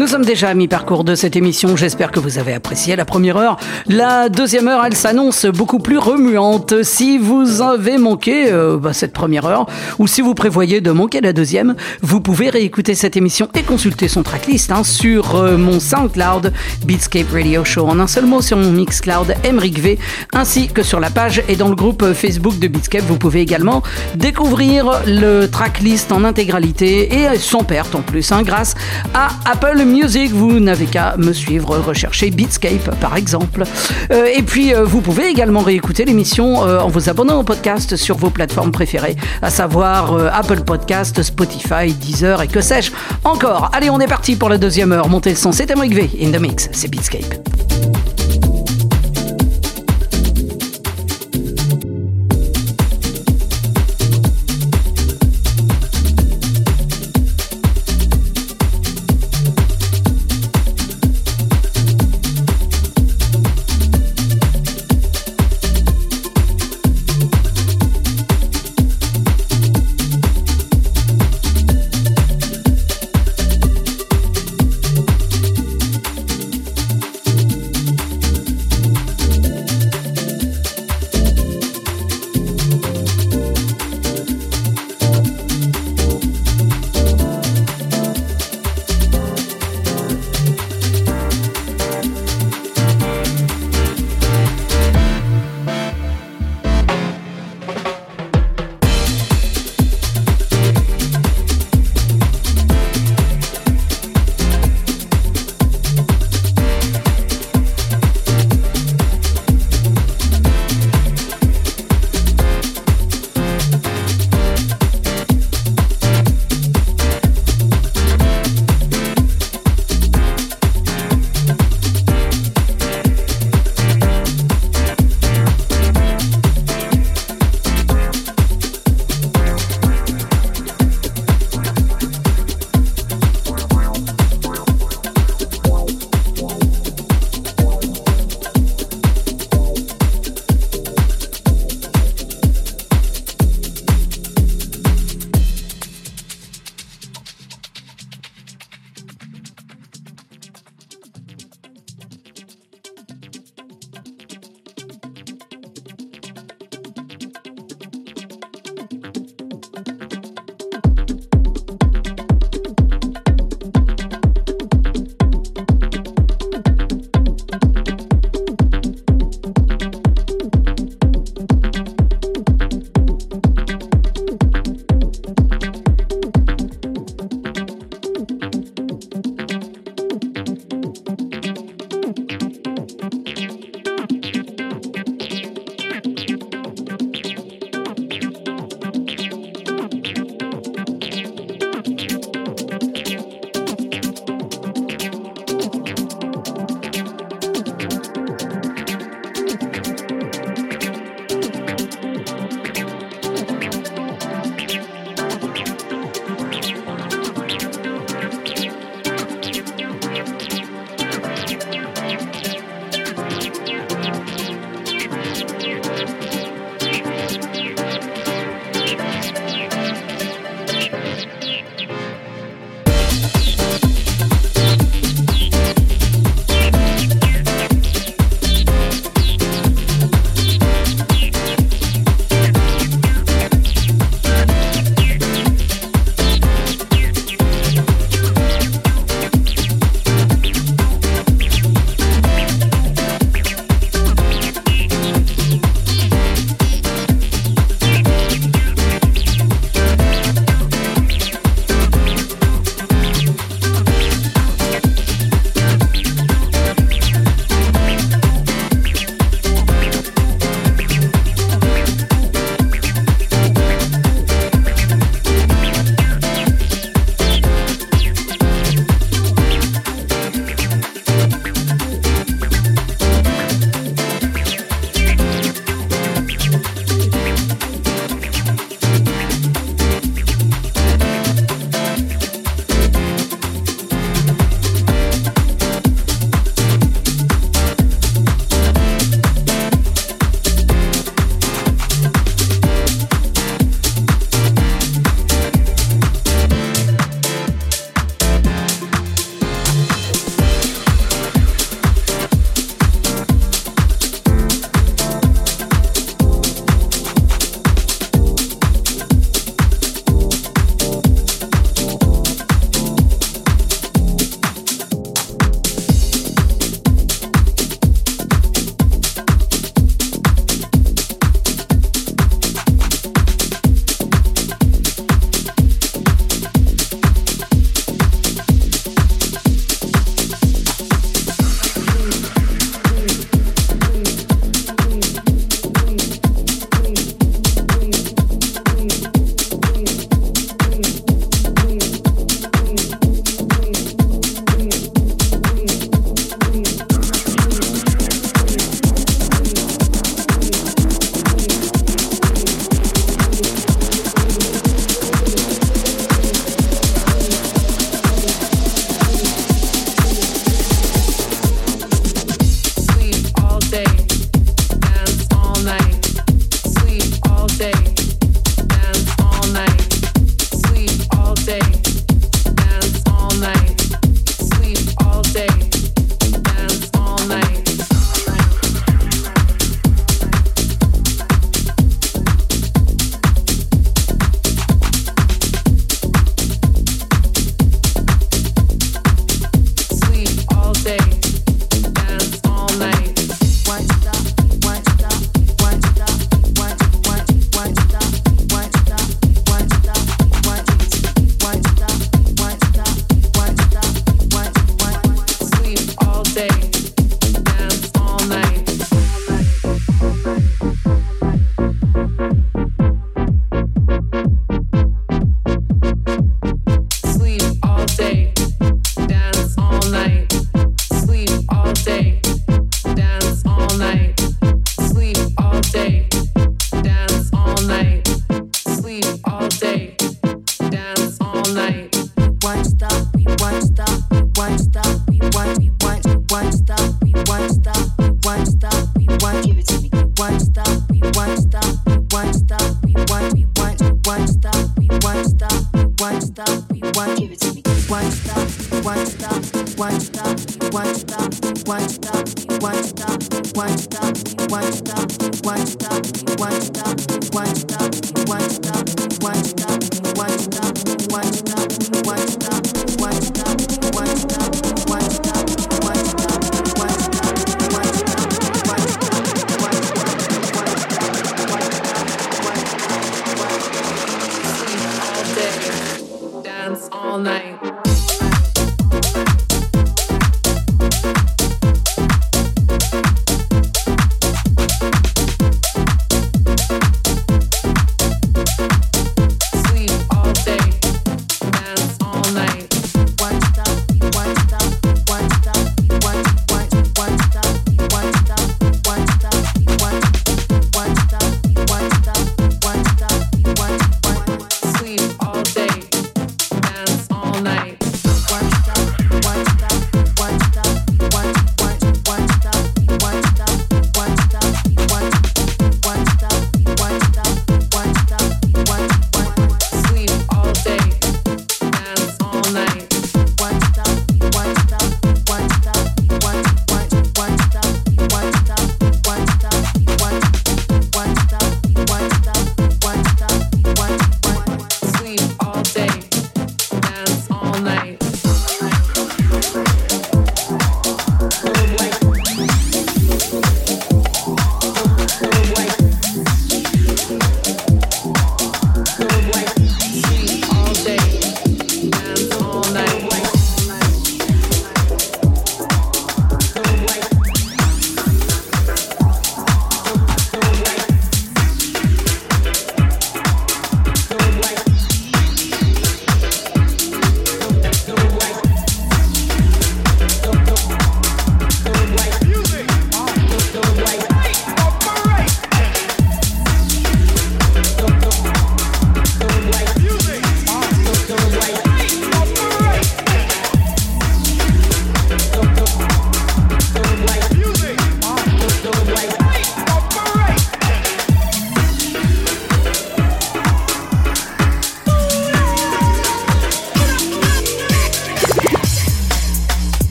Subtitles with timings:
[0.00, 1.76] Nous sommes déjà à mi-parcours de cette émission.
[1.76, 3.58] J'espère que vous avez apprécié la première heure.
[3.86, 6.82] La deuxième heure, elle s'annonce beaucoup plus remuante.
[6.82, 9.66] Si vous avez manqué euh, bah, cette première heure,
[9.98, 14.08] ou si vous prévoyez de manquer la deuxième, vous pouvez réécouter cette émission et consulter
[14.08, 16.54] son tracklist hein, sur euh, mon SoundCloud
[16.86, 17.86] Beatscape Radio Show.
[17.86, 19.98] En un seul mot sur mon Mixcloud Emric V,
[20.32, 23.04] ainsi que sur la page et dans le groupe Facebook de Beatscape.
[23.04, 23.82] Vous pouvez également
[24.14, 28.74] découvrir le tracklist en intégralité et sans perte en plus, hein, grâce
[29.12, 30.30] à Apple Music.
[30.32, 33.64] Vous n'avez qu'à me suivre, rechercher Beatscape par exemple.
[34.12, 37.96] Euh, et puis euh, vous pouvez également réécouter l'émission euh, en vous abonnant au podcast
[37.96, 42.92] sur vos plateformes préférées, à savoir Apple Podcast, Spotify, Deezer et que sais-je
[43.24, 43.70] encore.
[43.72, 45.08] Allez, on est parti pour la deuxième heure.
[45.08, 48.09] Montez le son, c'est Emric V in the mix, c'est Beatscape.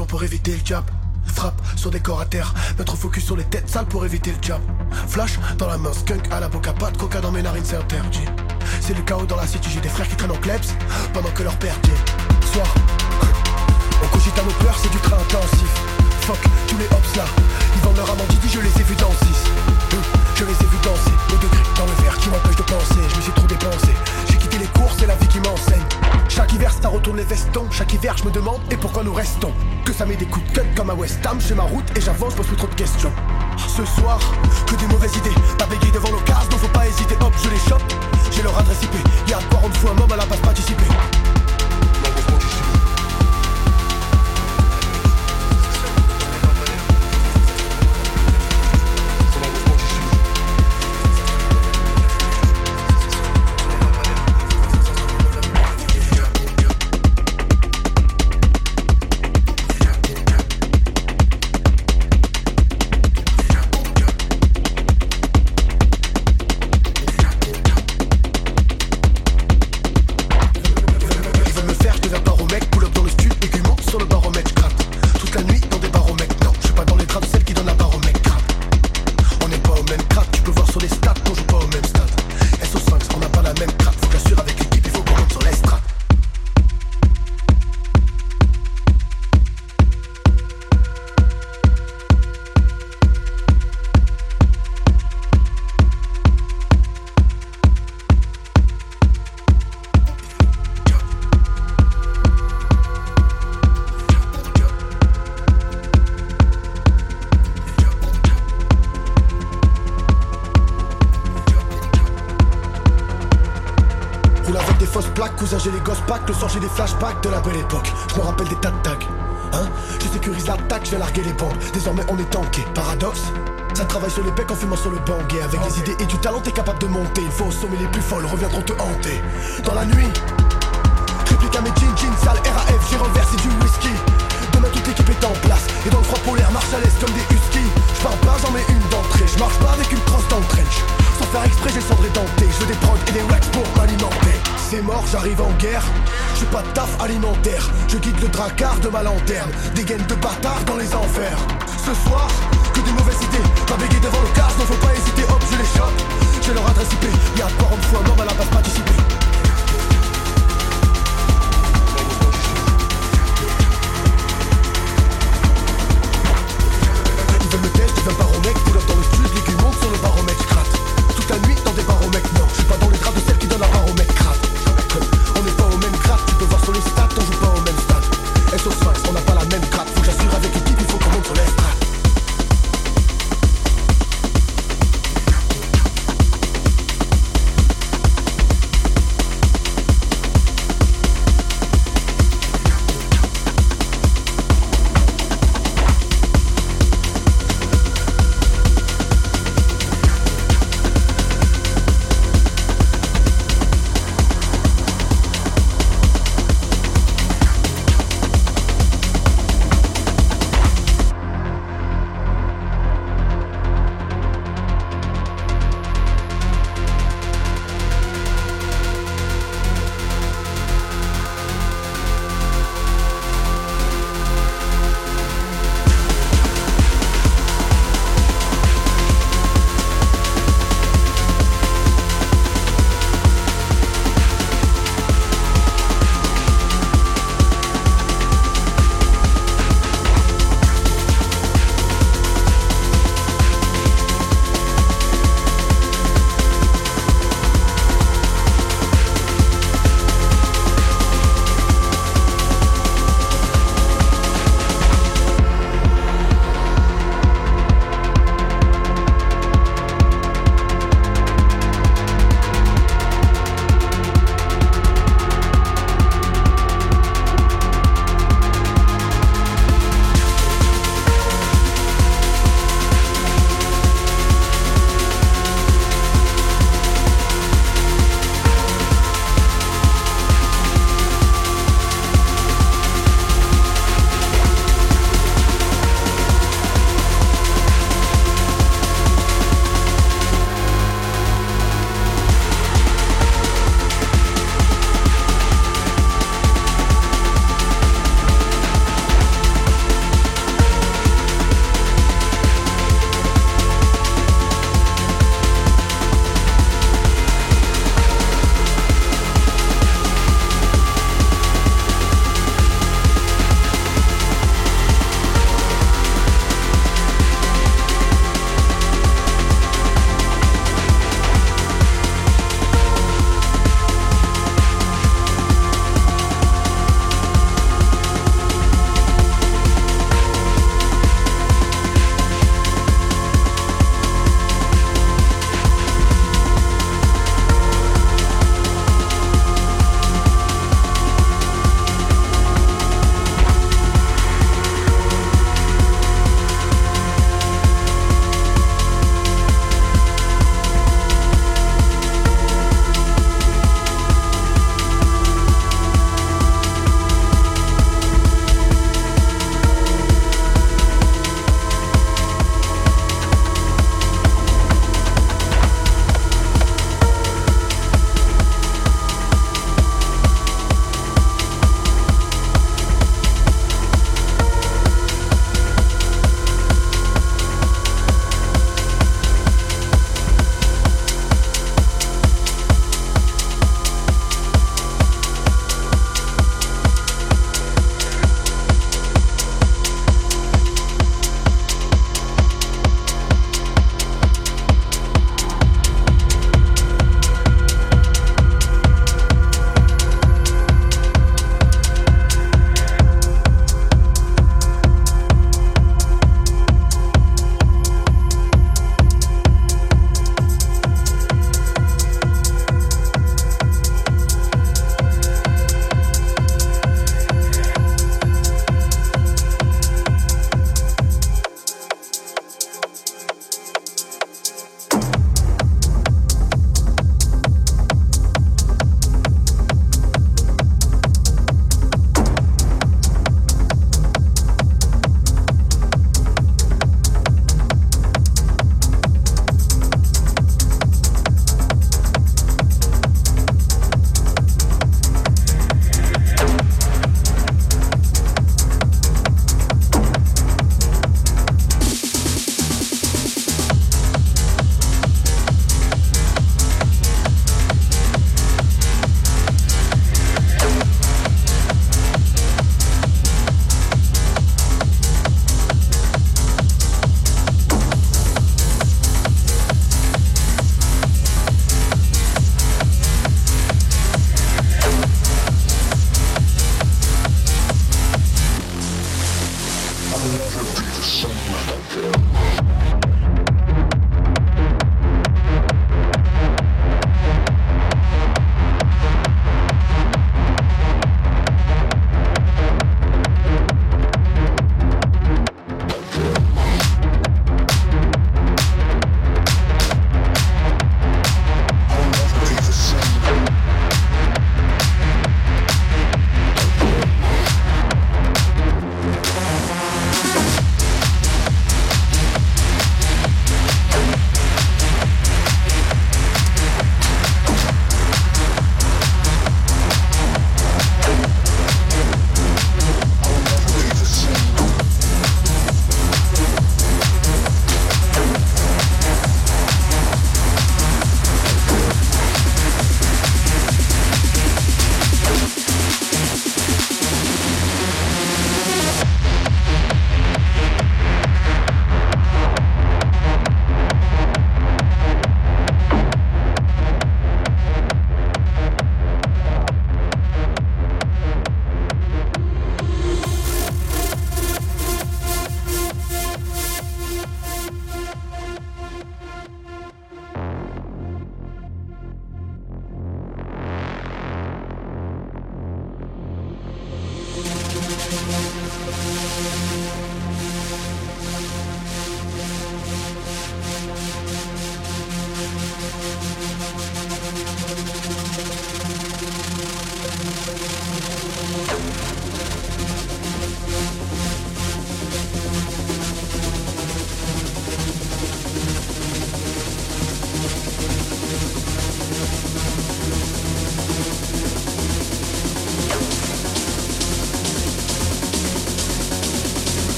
[0.00, 0.84] Pour éviter le jab.
[1.26, 4.38] Frappe sur des corps à terre, mettre focus sur les têtes sales pour éviter le
[4.40, 4.60] jab.
[5.06, 7.76] Flash dans la main, skunk à la boca, pas de coca dans mes narines, c'est
[7.76, 8.24] interdit.
[8.80, 10.72] C'est le chaos dans la city, j'ai des frères qui traînent en klebs
[11.12, 11.90] pendant que leur père dit
[12.52, 12.66] Soir,
[14.02, 15.68] on cogite à nos peurs, c'est du train intensif.
[16.22, 17.24] Fuck tous les hops là,
[17.76, 19.16] ils vendent leur amant je les ai vus dans 6.
[20.36, 23.16] Je les ai vus danser, le degré dans le verre qui m'empêche de penser, je
[23.16, 23.92] me suis trop dépensé.
[24.30, 25.84] J'ai quitté les cours, c'est la vie qui m'enseigne.
[26.28, 27.70] Chaque hiver, ça retourne les vestons.
[27.70, 29.52] Chaque hiver, je me demande et pourquoi nous restons?
[29.92, 31.38] Ça met des coups de cut comme à West Ham.
[31.38, 33.12] Je ma route et j'avance, je pose plus trop de questions.
[33.58, 34.18] Ce soir,
[34.66, 35.34] que des mauvaises idées.
[35.58, 37.14] Pas bégayer devant l'occasion, donc faut pas hésiter.
[37.20, 37.82] Hop, je les chope.
[38.30, 38.94] J'ai leur adresse IP.
[39.28, 40.84] Y'a de quoi rendre fou un homme à la base participer.
[128.02, 129.20] Plus folles reviendront te hanter.
[129.64, 130.08] Dans la nuit
[131.26, 133.94] Réplique à mes jeans, jeans sales, RAF, j'ai renversé du whisky.
[134.52, 135.66] Demain toute l'équipe est en place.
[135.86, 137.70] Et dans le froid polaire marche à l'aise comme des huskies.
[137.96, 139.24] Je pars pas, j'en mets une d'entrée.
[139.26, 140.78] Je marche pas avec une crosse dans le trench.
[141.18, 144.36] Sans faire exprès j'ai cendré denté Je veux des prods et des wax pour m'alimenter.
[144.70, 145.84] C'est mort, j'arrive en guerre.
[146.38, 147.70] Je pas de taf alimentaire.
[147.88, 149.50] Je guide le dracard de ma lanterne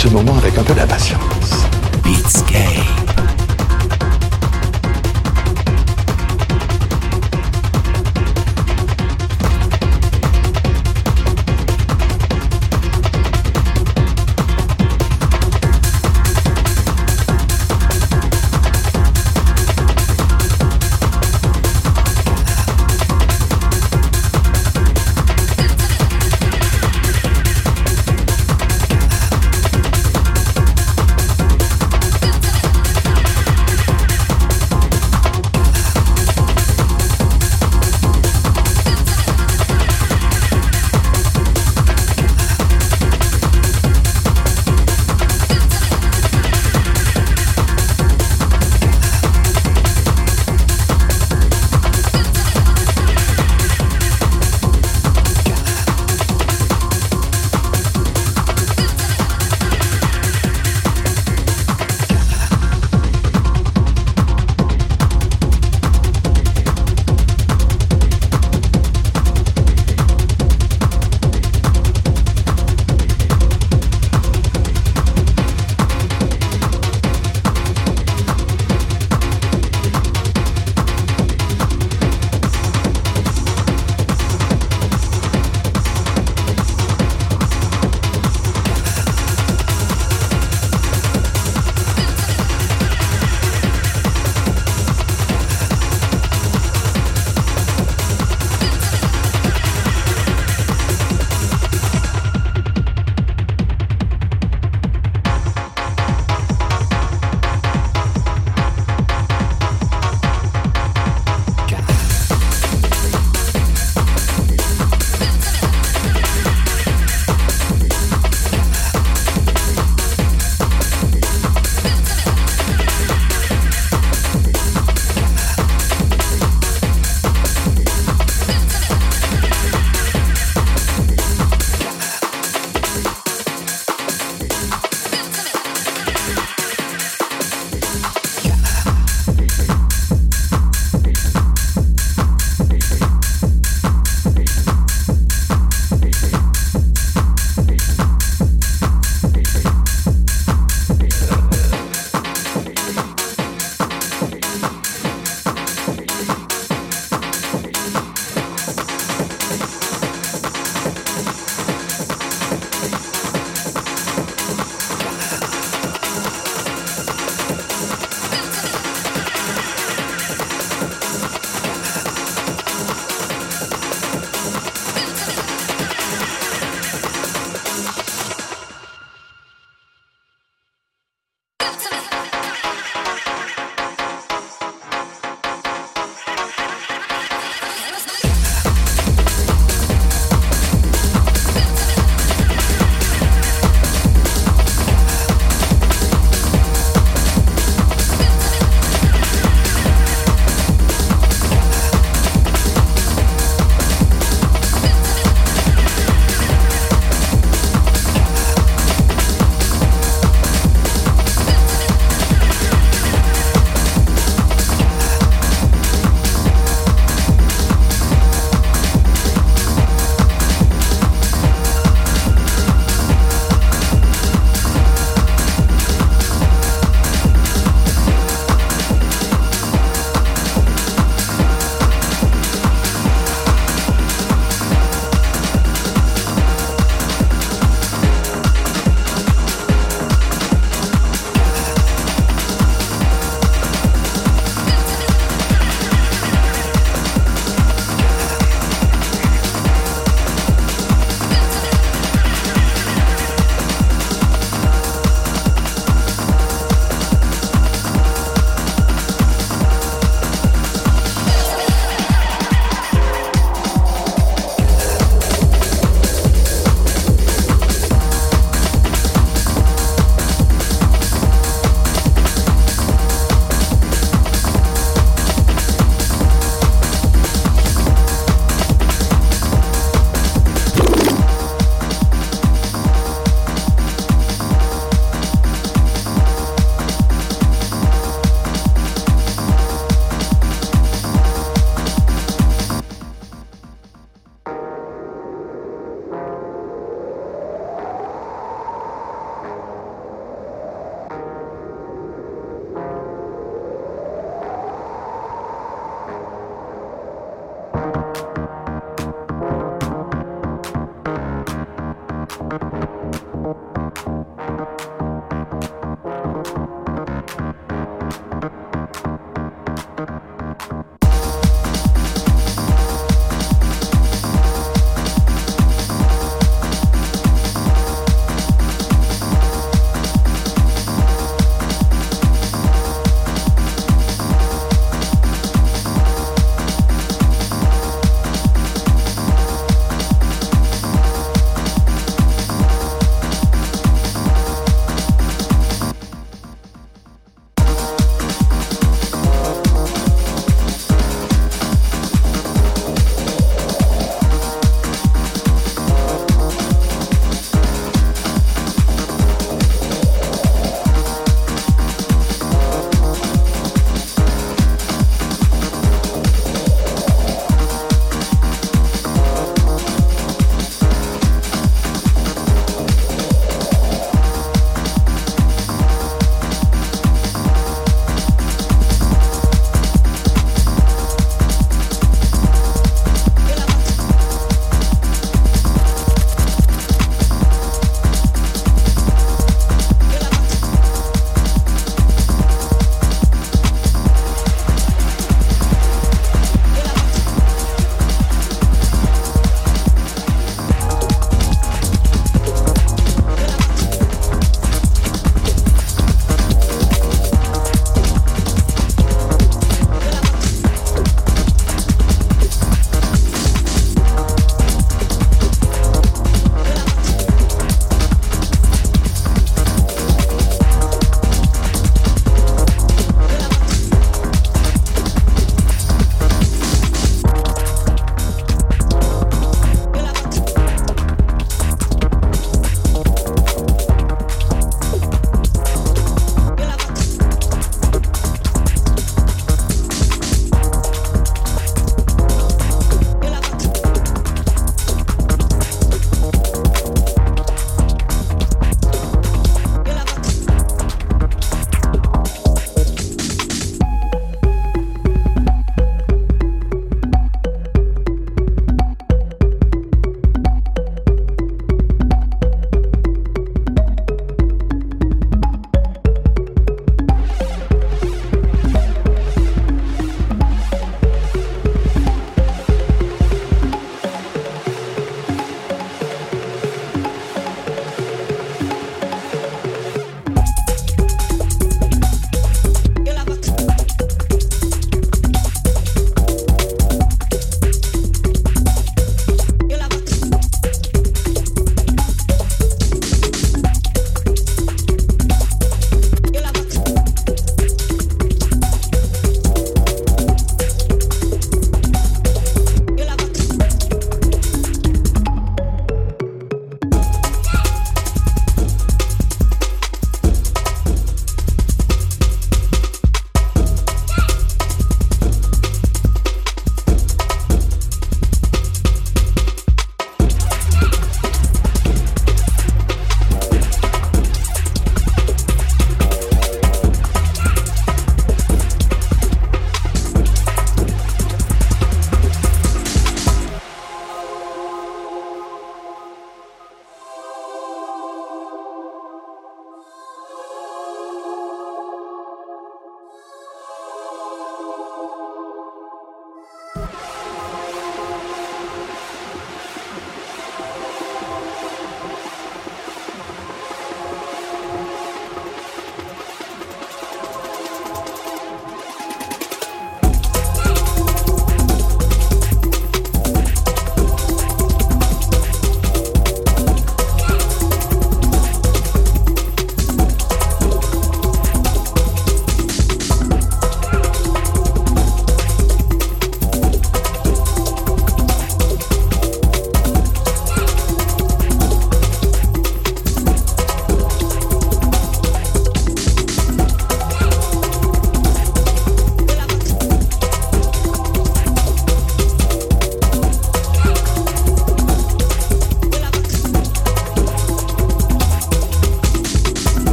[0.00, 1.66] Ce moment avec un peu d'impatience.
[2.02, 3.29] Beatscape.